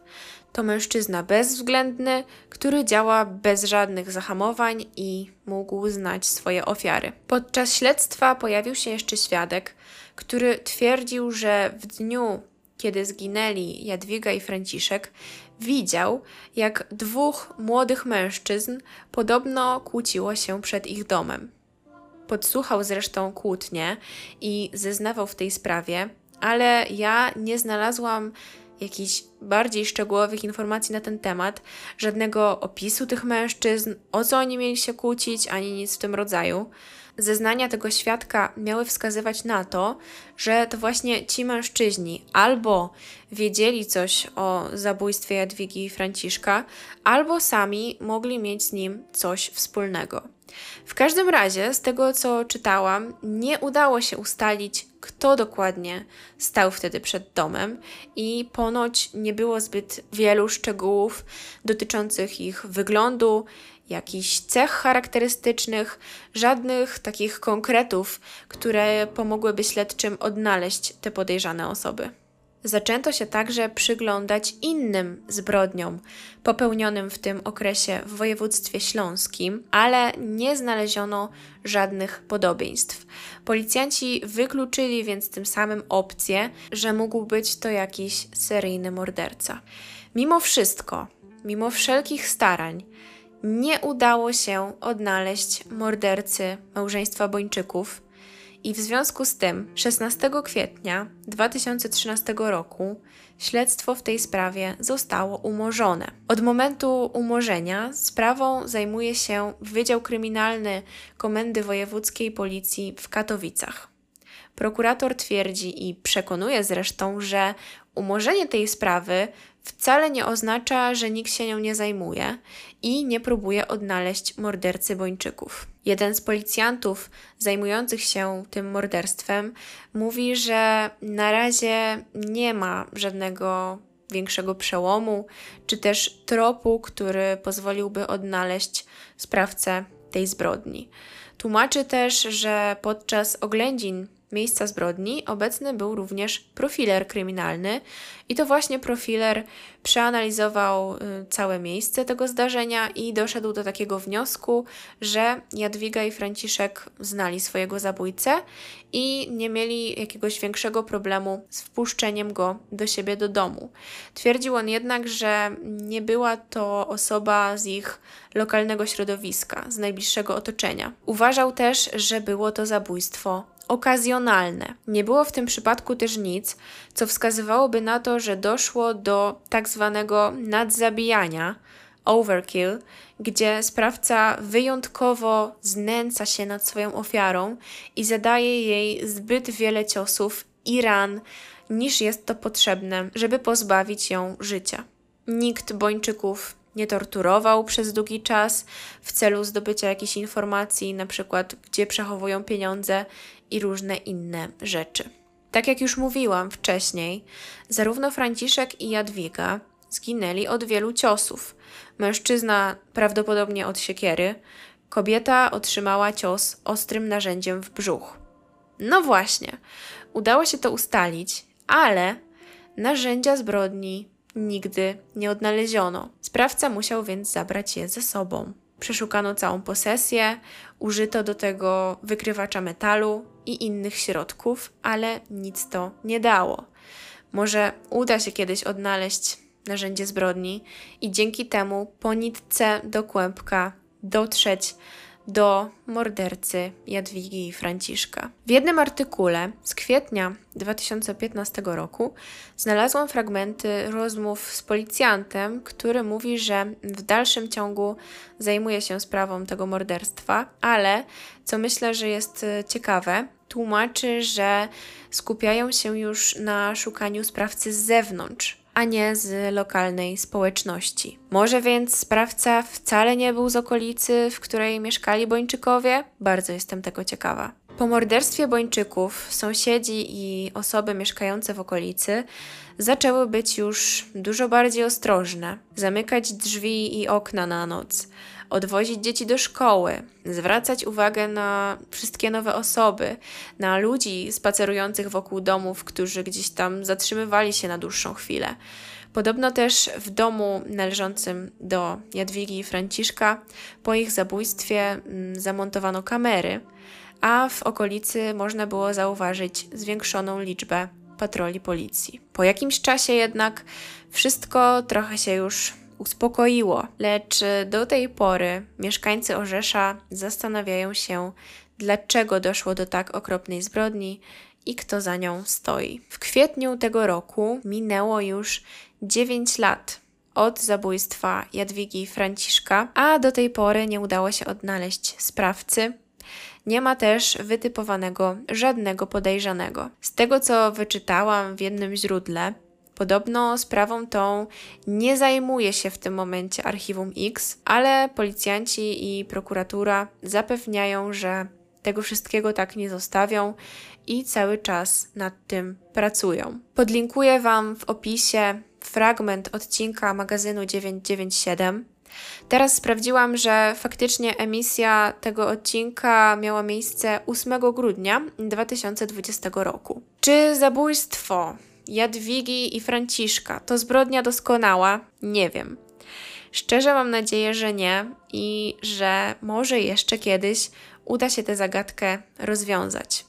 To 0.53 0.63
mężczyzna 0.63 1.23
bezwzględny, 1.23 2.25
który 2.49 2.85
działa 2.85 3.25
bez 3.25 3.65
żadnych 3.65 4.11
zahamowań 4.11 4.85
i 4.97 5.31
mógł 5.47 5.89
znać 5.89 6.27
swoje 6.27 6.65
ofiary. 6.65 7.13
Podczas 7.27 7.75
śledztwa 7.75 8.35
pojawił 8.35 8.75
się 8.75 8.91
jeszcze 8.91 9.17
świadek, 9.17 9.75
który 10.17 10.59
twierdził, 10.59 11.31
że 11.31 11.75
w 11.79 11.87
dniu 11.87 12.41
kiedy 12.83 13.05
zginęli 13.05 13.85
Jadwiga 13.85 14.33
i 14.33 14.41
Franciszek, 14.41 15.13
widział, 15.61 16.23
jak 16.57 16.87
dwóch 16.91 17.55
młodych 17.59 18.07
mężczyzn 18.07 18.79
podobno 19.13 19.81
kłóciło 19.81 20.37
się 20.37 20.63
przed 20.63 20.87
ich 20.87 21.05
domem. 21.05 21.51
Podsłuchał 22.27 22.85
zresztą 22.85 23.33
kłótnie 23.33 23.97
i 24.41 24.71
zeznawał 24.73 25.27
w 25.27 25.35
tej 25.35 25.51
sprawie, 25.51 26.09
ale 26.41 26.87
ja 26.91 27.31
nie 27.37 27.59
znalazłam 27.59 28.33
jakichś 28.81 29.25
bardziej 29.43 29.87
szczegółowych 29.87 30.45
informacji 30.45 30.93
na 30.93 31.01
ten 31.01 31.19
temat, 31.19 31.63
żadnego 31.99 32.61
opisu 32.61 33.07
tych 33.07 33.25
mężczyzn, 33.25 33.95
o 34.13 34.25
co 34.25 34.39
oni 34.39 34.59
mieli 34.59 34.77
się 34.77 34.95
kłócić, 34.95 35.49
ani 35.49 35.73
nic 35.73 35.95
w 35.95 35.99
tym 35.99 36.15
rodzaju. 36.15 36.71
Zeznania 37.19 37.69
tego 37.69 37.91
świadka 37.91 38.53
miały 38.57 38.85
wskazywać 38.85 39.45
na 39.45 39.65
to, 39.65 39.99
że 40.37 40.67
to 40.71 40.79
właśnie 40.79 41.27
ci 41.27 41.45
mężczyźni 41.45 42.25
albo 42.33 42.93
wiedzieli 43.33 43.87
coś 43.87 44.27
o 44.37 44.69
zabójstwie 44.73 45.35
Jadwigi 45.35 45.85
i 45.85 45.91
Franciszka, 45.91 46.65
albo 47.05 47.41
sami 47.41 47.97
mogli 48.01 48.39
mieć 48.39 48.63
z 48.63 48.73
nim 48.73 49.05
coś 49.13 49.49
wspólnego. 49.49 50.23
W 50.85 50.95
każdym 50.95 51.29
razie, 51.29 51.75
z 51.75 51.81
tego 51.81 52.13
co 52.13 52.45
czytałam, 52.45 53.15
nie 53.23 53.59
udało 53.59 54.01
się 54.01 54.17
ustalić, 54.19 54.87
kto 55.01 55.37
dokładnie 55.37 56.05
stał 56.39 56.71
wtedy 56.71 57.01
przed 57.01 57.33
domem, 57.35 57.81
i 58.17 58.49
ponoć 58.53 59.11
nie 59.15 59.35
było 59.35 59.61
zbyt 59.61 60.05
wielu 60.13 60.49
szczegółów 60.49 61.25
dotyczących 61.65 62.41
ich 62.41 62.67
wyglądu, 62.67 63.45
jakichś 63.93 64.39
cech 64.39 64.71
charakterystycznych, 64.71 65.99
żadnych 66.35 66.99
takich 66.99 67.41
konkretów, 67.41 68.21
które 68.49 69.07
pomogłyby 69.07 69.65
śledczym 69.65 70.17
odnaleźć 70.21 70.95
te 71.01 71.11
podejrzane 71.11 71.69
osoby. 71.69 72.11
Zaczęto 72.65 73.13
się 73.13 73.27
także 73.27 73.69
przyglądać 73.69 74.55
innym 74.63 75.23
zbrodniom 75.29 76.01
popełnionym 76.43 77.11
w 77.11 77.19
tym 77.19 77.41
okresie 77.45 78.01
w 78.07 78.17
województwie 78.17 78.81
śląskim, 78.81 79.63
ale 79.71 80.13
nie 80.19 80.57
znaleziono 80.57 81.29
żadnych 81.65 82.23
podobieństw. 82.29 83.07
Policjanci 83.45 84.23
wykluczyli 84.25 85.05
więc 85.05 85.31
tym 85.31 85.47
samym 85.47 85.83
opcję, 85.89 86.51
że 86.73 86.93
mógł 86.93 87.27
być 87.27 87.57
to 87.57 87.69
jakiś 87.69 88.29
seryjny 88.35 88.91
morderca. 88.91 89.61
Mimo 90.15 90.41
wszystko, 90.41 91.07
mimo 91.45 91.71
wszelkich 91.71 92.29
starań, 92.29 92.85
nie 93.45 93.81
udało 93.81 94.33
się 94.33 94.73
odnaleźć 94.81 95.65
mordercy 95.71 96.57
małżeństwa 96.75 97.29
Bończyków 97.29 98.03
i 98.65 98.75
w 98.75 98.77
związku 98.77 99.25
z 99.25 99.37
tym 99.37 99.71
16 99.75 100.31
kwietnia 100.45 101.07
2013 101.27 102.35
roku 102.39 103.01
śledztwo 103.39 103.95
w 103.95 104.03
tej 104.03 104.19
sprawie 104.19 104.77
zostało 104.81 105.37
umorzone. 105.39 106.11
Od 106.29 106.41
momentu 106.41 107.11
umorzenia 107.15 107.93
sprawą 107.93 108.69
zajmuje 108.69 109.15
się 109.15 109.53
Wydział 109.61 110.01
Kryminalny 110.01 110.83
Komendy 111.17 111.63
Wojewódzkiej 111.63 112.31
Policji 112.31 112.95
w 112.99 113.09
Katowicach. 113.09 113.92
Prokurator 114.55 115.15
twierdzi 115.15 115.89
i 115.89 115.95
przekonuje 115.95 116.65
zresztą, 116.65 117.21
że 117.21 117.55
umorzenie 117.95 118.49
tej 118.49 118.69
sprawy 118.69 119.29
wcale 119.63 120.11
nie 120.11 120.27
oznacza, 120.27 120.95
że 120.95 121.11
nikt 121.11 121.33
się 121.33 121.47
nią 121.47 121.59
nie 121.59 121.75
zajmuje 121.75 122.39
i 122.83 123.05
nie 123.05 123.21
próbuje 123.21 123.69
odnaleźć 123.69 124.39
mordercy 124.39 124.97
Bończyków. 124.97 125.67
Jeden 125.85 126.15
z 126.15 126.21
policjantów 126.21 127.11
zajmujących 127.39 128.05
się 128.05 128.43
tym 128.51 128.71
morderstwem 128.71 129.55
mówi, 129.95 130.37
że 130.37 130.91
na 131.03 131.33
razie 131.33 132.05
nie 132.15 132.55
ma 132.55 132.87
żadnego 132.93 133.79
większego 134.13 134.55
przełomu, 134.55 135.27
czy 135.67 135.79
też 135.79 136.23
tropu, 136.27 136.81
który 136.81 137.37
pozwoliłby 137.43 138.07
odnaleźć 138.07 138.87
sprawcę 139.17 139.85
tej 140.11 140.27
zbrodni. 140.27 140.89
Tłumaczy 141.39 141.85
też, 141.85 142.23
że 142.23 142.77
podczas 142.83 143.39
oględzin 143.41 144.07
miejsca 144.33 144.67
zbrodni 144.67 145.27
obecny 145.27 145.75
był 145.75 145.95
również 145.95 146.39
profiler 146.39 147.07
kryminalny 147.07 147.81
i 148.29 148.35
to 148.35 148.47
właśnie 148.47 148.79
profiler 148.79 149.45
przeanalizował 149.83 150.97
y, 150.97 150.99
całe 151.31 151.59
miejsce 151.59 152.05
tego 152.05 152.29
zdarzenia 152.29 152.89
i 152.89 153.13
doszedł 153.13 153.53
do 153.53 153.65
takiego 153.65 153.99
wniosku, 153.99 154.65
że 155.01 155.41
Jadwiga 155.53 156.05
i 156.05 156.13
Franciszek 156.13 156.91
znali 157.01 157.41
swojego 157.41 157.79
zabójcę 157.79 158.43
i 158.93 159.29
nie 159.31 159.49
mieli 159.49 160.01
jakiegoś 160.01 160.41
większego 160.41 160.83
problemu 160.83 161.47
z 161.51 161.63
wpuszczeniem 161.63 162.33
go 162.33 162.57
do 162.73 162.87
siebie 162.87 163.17
do 163.17 163.29
domu. 163.29 163.71
Twierdził 164.15 164.57
on 164.57 164.69
jednak, 164.69 165.09
że 165.09 165.57
nie 165.65 166.03
była 166.03 166.37
to 166.37 166.89
osoba 166.89 167.57
z 167.57 167.67
ich 167.67 168.01
lokalnego 168.35 168.87
środowiska, 168.87 169.65
z 169.69 169.79
najbliższego 169.79 170.37
otoczenia. 170.37 170.93
Uważał 171.07 171.53
też, 171.53 171.91
że 171.95 172.21
było 172.21 172.53
to 172.53 172.67
zabójstwo 172.67 173.52
okazjonalne. 173.69 174.75
Nie 174.87 175.05
było 175.05 175.25
w 175.25 175.33
tym 175.33 175.47
przypadku 175.47 175.97
też 175.97 176.17
nic, 176.17 176.57
co 176.95 177.07
wskazywałoby 177.07 177.81
na 177.81 178.01
to, 178.01 178.21
że 178.21 178.37
doszło 178.37 178.95
do 178.95 179.41
tak 179.49 179.69
zwanego 179.69 180.33
nadzabijania, 180.37 181.55
overkill, 182.05 182.79
gdzie 183.21 183.63
sprawca 183.63 184.37
wyjątkowo 184.41 185.53
znęca 185.63 186.27
się 186.27 186.47
nad 186.47 186.67
swoją 186.67 186.95
ofiarą 186.95 187.57
i 187.97 188.05
zadaje 188.05 188.63
jej 188.63 189.09
zbyt 189.09 189.51
wiele 189.51 189.85
ciosów 189.85 190.45
i 190.65 190.83
ran, 190.83 191.21
niż 191.71 192.01
jest 192.01 192.27
to 192.27 192.35
potrzebne, 192.35 193.11
żeby 193.15 193.39
pozbawić 193.39 194.11
ją 194.11 194.37
życia. 194.41 194.85
Nikt 195.27 195.73
Bończyków 195.73 196.55
nie 196.77 196.87
torturował 196.87 197.65
przez 197.65 197.93
długi 197.93 198.23
czas 198.23 198.67
w 199.03 199.13
celu 199.13 199.45
zdobycia 199.45 199.89
jakichś 199.89 200.17
informacji, 200.17 200.95
na 200.95 201.07
przykład 201.07 201.55
gdzie 201.55 201.87
przechowują 201.87 202.45
pieniądze 202.45 203.05
i 203.55 203.61
różne 203.61 203.97
inne 203.97 204.49
rzeczy. 204.63 205.11
Tak 205.51 205.69
jak 205.69 205.81
już 205.81 205.97
mówiłam 205.97 206.51
wcześniej, 206.51 207.25
zarówno 207.69 208.11
Franciszek 208.11 208.81
i 208.81 208.91
Jadwiga 208.91 209.61
zginęli 209.91 210.47
od 210.47 210.65
wielu 210.65 210.93
ciosów. 210.93 211.57
Mężczyzna 211.99 212.77
prawdopodobnie 212.93 213.67
od 213.67 213.79
siekiery, 213.79 214.35
kobieta 214.89 215.51
otrzymała 215.51 216.13
cios 216.13 216.61
ostrym 216.65 217.09
narzędziem 217.09 217.63
w 217.63 217.71
brzuch. 217.71 218.19
No 218.79 219.03
właśnie, 219.03 219.57
udało 220.13 220.45
się 220.45 220.59
to 220.59 220.71
ustalić, 220.71 221.47
ale 221.67 222.17
narzędzia 222.77 223.37
zbrodni 223.37 224.09
nigdy 224.37 224.97
nie 225.17 225.31
odnaleziono. 225.31 226.09
Sprawca 226.21 226.69
musiał 226.69 227.05
więc 227.05 227.33
zabrać 227.33 227.77
je 227.77 227.89
ze 227.89 228.03
sobą. 228.03 228.53
Przeszukano 228.83 229.35
całą 229.35 229.63
posesję, 229.63 230.41
użyto 230.79 231.23
do 231.23 231.35
tego 231.35 231.99
wykrywacza 232.03 232.61
metalu 232.61 233.25
i 233.47 233.65
innych 233.65 233.95
środków, 233.95 234.73
ale 234.83 235.21
nic 235.31 235.69
to 235.69 235.91
nie 236.05 236.21
dało. 236.21 236.65
Może 237.33 237.73
uda 237.91 238.19
się 238.19 238.33
kiedyś 238.33 238.65
odnaleźć 238.65 239.39
narzędzie 239.67 240.07
zbrodni 240.07 240.65
i 241.01 241.11
dzięki 241.11 241.47
temu 241.47 241.93
po 242.01 242.15
nitce 242.15 242.81
do 242.85 243.03
kłębka 243.03 243.73
dotrzeć 244.03 244.75
do 245.29 245.71
mordercy 245.87 246.73
Jadwigi 246.87 247.49
i 247.49 247.53
Franciszka. 247.53 248.31
W 248.47 248.51
jednym 248.51 248.79
artykule 248.79 249.53
z 249.63 249.75
kwietnia 249.75 250.35
2015 250.57 251.63
roku 251.65 252.15
znalazłam 252.57 253.09
fragmenty 253.09 253.91
rozmów 253.91 254.41
z 254.41 254.63
policjantem, 254.63 255.61
który 255.61 256.03
mówi, 256.03 256.39
że 256.39 256.67
w 256.83 257.03
dalszym 257.03 257.49
ciągu 257.49 257.97
zajmuje 258.39 258.81
się 258.81 259.01
sprawą 259.01 259.47
tego 259.47 259.67
morderstwa, 259.67 260.47
ale 260.61 261.05
co 261.45 261.59
myślę, 261.59 261.95
że 261.95 262.09
jest 262.09 262.45
e, 262.45 262.65
ciekawe, 262.65 263.29
tłumaczy, 263.49 264.23
że 264.23 264.69
skupiają 265.11 265.73
się 265.73 265.99
już 265.99 266.37
na 266.37 266.75
szukaniu 266.75 267.25
sprawcy 267.25 267.73
z 267.73 267.77
zewnątrz, 267.77 268.62
a 268.75 268.85
nie 268.85 269.17
z 269.17 269.55
lokalnej 269.55 270.17
społeczności. 270.17 271.19
Może 271.31 271.63
więc 271.63 271.97
sprawca 271.97 272.63
wcale 272.63 273.17
nie 273.17 273.33
był 273.33 273.49
z 273.49 273.57
okolicy, 273.57 274.29
w 274.31 274.41
której 274.41 274.81
mieszkali 274.81 275.27
Bończykowie? 275.27 276.05
Bardzo 276.21 276.53
jestem 276.53 276.83
tego 276.83 277.05
ciekawa. 277.05 277.53
Po 277.79 277.87
morderstwie 277.87 278.49
Bończyków 278.49 279.27
sąsiedzi 279.31 280.07
i 280.09 280.51
osoby 280.55 280.95
mieszkające 280.95 281.55
w 281.55 281.61
okolicy 281.61 282.25
zaczęły 282.79 283.27
być 283.27 283.59
już 283.59 284.07
dużo 284.15 284.49
bardziej 284.49 284.85
ostrożne, 284.85 285.59
zamykać 285.77 286.33
drzwi 286.33 287.01
i 287.01 287.09
okna 287.09 287.47
na 287.47 287.67
noc, 287.67 288.09
odwozić 288.53 289.05
dzieci 289.05 289.27
do 289.27 289.39
szkoły, 289.39 290.03
zwracać 290.25 290.87
uwagę 290.87 291.29
na 291.29 291.79
wszystkie 291.91 292.31
nowe 292.31 292.55
osoby, 292.55 293.17
na 293.59 293.79
ludzi 293.79 294.33
spacerujących 294.33 295.09
wokół 295.09 295.41
domów, 295.41 295.85
którzy 295.85 296.25
gdzieś 296.25 296.51
tam 296.51 296.85
zatrzymywali 296.85 297.53
się 297.53 297.69
na 297.69 297.79
dłuższą 297.79 298.15
chwilę. 298.15 298.55
Podobno 299.13 299.51
też 299.51 299.91
w 299.99 300.11
domu 300.11 300.63
należącym 300.67 301.51
do 301.61 301.99
Jadwigi 302.15 302.59
i 302.59 302.65
Franciszka 302.65 303.41
po 303.83 303.95
ich 303.95 304.11
zabójstwie 304.11 304.81
mm, 304.81 305.41
zamontowano 305.41 306.03
kamery, 306.03 306.61
a 307.21 307.49
w 307.49 307.63
okolicy 307.63 308.35
można 308.35 308.67
było 308.67 308.95
zauważyć 308.95 309.69
zwiększoną 309.73 310.41
liczbę 310.41 310.89
patroli 311.19 311.61
policji. 311.61 312.21
Po 312.33 312.45
jakimś 312.45 312.81
czasie 312.81 313.13
jednak 313.13 313.65
wszystko 314.11 314.83
trochę 314.83 315.19
się 315.19 315.33
już 315.33 315.82
uspokoiło, 315.99 316.87
lecz 316.99 317.41
do 317.67 317.87
tej 317.87 318.09
pory 318.09 318.67
mieszkańcy 318.79 319.37
Orzesza 319.37 319.97
zastanawiają 320.11 320.95
się, 320.95 321.33
dlaczego 321.79 322.41
doszło 322.41 322.75
do 322.75 322.87
tak 322.87 323.15
okropnej 323.15 323.63
zbrodni 323.63 324.21
i 324.67 324.75
kto 324.75 325.01
za 325.01 325.17
nią 325.17 325.43
stoi. 325.45 326.01
W 326.09 326.19
kwietniu 326.19 326.77
tego 326.77 327.07
roku 327.07 327.61
minęło 327.65 328.21
już 328.21 328.63
9 329.03 329.59
lat 329.59 330.01
od 330.35 330.61
zabójstwa 330.61 331.47
Jadwigi 331.53 332.07
Franciszka, 332.07 332.89
a 332.95 333.19
do 333.19 333.33
tej 333.33 333.51
pory 333.51 333.87
nie 333.87 334.01
udało 334.01 334.33
się 334.33 334.47
odnaleźć 334.47 335.15
sprawcy. 335.23 335.93
Nie 336.67 336.81
ma 336.81 336.97
też 336.97 337.39
wytypowanego 337.41 338.37
żadnego 338.51 339.07
podejrzanego. 339.07 339.91
Z 340.01 340.15
tego 340.15 340.41
co 340.41 340.73
wyczytałam 340.73 341.57
w 341.57 341.61
jednym 341.61 341.97
źródle, 341.97 342.55
Podobno 343.03 343.59
sprawą 343.59 344.07
tą 344.07 344.47
nie 344.87 345.17
zajmuje 345.17 345.73
się 345.73 345.91
w 345.91 345.99
tym 345.99 346.15
momencie 346.15 346.63
Archiwum 346.63 347.13
X, 347.19 347.59
ale 347.65 348.09
policjanci 348.15 349.19
i 349.19 349.25
prokuratura 349.25 350.09
zapewniają, 350.23 351.13
że 351.13 351.47
tego 351.83 352.03
wszystkiego 352.03 352.53
tak 352.53 352.77
nie 352.77 352.91
zostawią 352.91 353.55
i 354.07 354.25
cały 354.25 354.59
czas 354.59 355.09
nad 355.17 355.35
tym 355.47 355.77
pracują. 355.93 356.59
Podlinkuję 356.75 357.41
Wam 357.41 357.77
w 357.77 357.85
opisie 357.85 358.61
fragment 358.81 359.55
odcinka 359.55 360.15
magazynu 360.15 360.67
997. 360.67 361.85
Teraz 362.49 362.75
sprawdziłam, 362.75 363.37
że 363.37 363.75
faktycznie 363.77 364.37
emisja 364.37 365.13
tego 365.21 365.49
odcinka 365.49 366.37
miała 366.37 366.63
miejsce 366.63 367.21
8 367.27 367.61
grudnia 367.73 368.23
2020 368.39 369.51
roku. 369.55 370.03
Czy 370.21 370.57
zabójstwo 370.57 371.57
Jadwigi 371.93 372.77
i 372.77 372.81
Franciszka 372.81 373.61
to 373.61 373.79
zbrodnia 373.79 374.23
doskonała? 374.23 375.01
Nie 375.23 375.51
wiem. 375.51 375.77
Szczerze 376.53 376.95
mam 376.95 377.11
nadzieję, 377.11 377.55
że 377.55 377.73
nie 377.73 378.07
i 378.33 378.77
że 378.83 379.35
może 379.43 379.81
jeszcze 379.81 380.19
kiedyś 380.19 380.71
uda 381.05 381.31
się 381.31 381.43
tę 381.43 381.57
zagadkę 381.57 382.23
rozwiązać. 382.39 383.25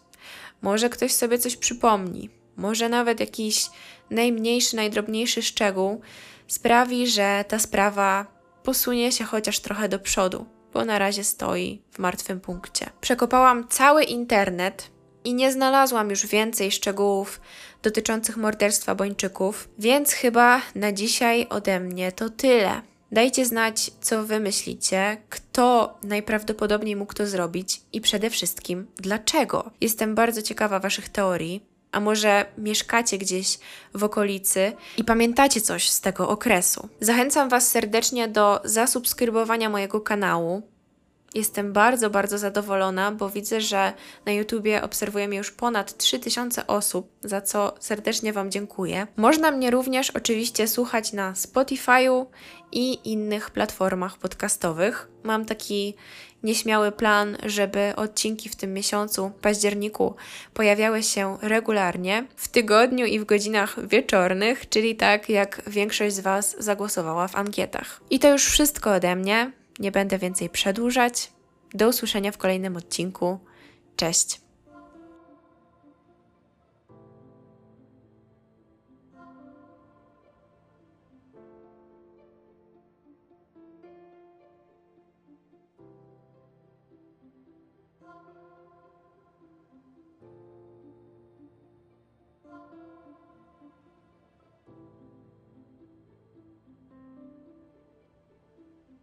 Może 0.62 0.90
ktoś 0.90 1.14
sobie 1.14 1.38
coś 1.38 1.56
przypomni, 1.56 2.30
może 2.56 2.90
nawet 2.90 3.20
jakiś 3.20 3.66
najmniejszy, 4.10 4.76
najdrobniejszy 4.76 5.42
szczegół 5.42 6.02
sprawi, 6.48 7.08
że 7.08 7.46
ta 7.48 7.60
sprawa 7.60 8.26
posunie 8.64 9.12
się 9.12 9.24
chociaż 9.24 9.60
trochę 9.60 9.90
do 9.90 10.00
przodu, 10.00 10.46
bo 10.74 10.86
na 10.86 11.00
razie 11.00 11.24
stoi 11.24 11.82
w 11.92 12.00
martwym 12.00 12.40
punkcie. 12.40 12.90
Przekopałam 13.02 13.68
cały 13.68 14.04
internet 14.04 14.92
i 15.24 15.34
nie 15.34 15.52
znalazłam 15.52 16.10
już 16.10 16.28
więcej 16.28 16.72
szczegółów 16.72 17.42
dotyczących 17.84 18.38
morderstwa 18.38 18.96
Bończyków, 18.96 19.70
więc 19.80 20.12
chyba 20.12 20.62
na 20.76 20.92
dzisiaj 20.92 21.48
ode 21.50 21.80
mnie 21.80 22.12
to 22.12 22.30
tyle. 22.30 22.82
Dajcie 23.12 23.46
znać, 23.46 23.92
co 24.02 24.24
wy 24.24 24.40
myślicie, 24.40 25.18
kto 25.30 25.98
najprawdopodobniej 26.04 26.96
mógł 26.96 27.14
to 27.14 27.28
zrobić 27.28 27.82
i 27.94 28.02
przede 28.02 28.30
wszystkim 28.30 28.88
dlaczego. 28.98 29.72
Jestem 29.82 30.16
bardzo 30.16 30.42
ciekawa 30.42 30.80
Waszych 30.80 31.10
teorii. 31.10 31.66
A 31.92 32.00
może 32.00 32.46
mieszkacie 32.58 33.18
gdzieś 33.18 33.60
w 33.94 34.04
okolicy 34.04 34.72
i 34.98 35.04
pamiętacie 35.04 35.62
coś 35.62 35.90
z 35.90 36.02
tego 36.02 36.30
okresu? 36.30 36.90
Zachęcam 37.00 37.50
Was 37.50 37.72
serdecznie 37.72 38.28
do 38.28 38.62
zasubskrybowania 38.64 39.70
mojego 39.70 40.02
kanału. 40.02 40.73
Jestem 41.34 41.74
bardzo, 41.74 42.10
bardzo 42.10 42.38
zadowolona, 42.38 43.12
bo 43.12 43.30
widzę, 43.30 43.62
że 43.62 43.94
na 44.26 44.32
YouTubie 44.32 44.82
obserwuje 44.82 45.28
mnie 45.28 45.38
już 45.38 45.52
ponad 45.52 45.98
3000 45.98 46.68
osób, 46.68 47.10
za 47.22 47.42
co 47.42 47.76
serdecznie 47.80 48.34
Wam 48.34 48.52
dziękuję. 48.52 49.08
Można 49.18 49.52
mnie 49.52 49.72
również 49.72 50.12
oczywiście 50.12 50.68
słuchać 50.68 51.14
na 51.14 51.34
Spotify'u 51.34 52.26
i 52.72 53.12
innych 53.12 53.52
platformach 53.52 54.18
podcastowych. 54.18 55.08
Mam 55.24 55.46
taki 55.46 55.96
nieśmiały 56.44 56.92
plan, 56.92 57.38
żeby 57.46 57.94
odcinki 57.96 58.50
w 58.50 58.56
tym 58.56 58.74
miesiącu, 58.74 59.32
październiku, 59.42 60.16
pojawiały 60.54 61.04
się 61.04 61.38
regularnie, 61.42 62.26
w 62.36 62.48
tygodniu 62.48 63.06
i 63.06 63.20
w 63.20 63.26
godzinach 63.26 63.88
wieczornych, 63.88 64.70
czyli 64.70 64.96
tak 64.96 65.30
jak 65.30 65.62
większość 65.68 66.16
z 66.16 66.20
Was 66.20 66.56
zagłosowała 66.60 67.28
w 67.28 67.36
ankietach. 67.36 68.02
I 68.10 68.20
to 68.20 68.32
już 68.32 68.46
wszystko 68.46 68.94
ode 68.94 69.16
mnie. 69.16 69.52
Nie 69.80 69.92
będę 69.92 70.18
więcej 70.18 70.50
przedłużać. 70.50 71.32
Do 71.74 71.90
usłyszenia 71.90 72.32
w 72.32 72.38
kolejnym 72.38 72.78
odcinku. 72.78 73.40
Cześć! 73.96 74.43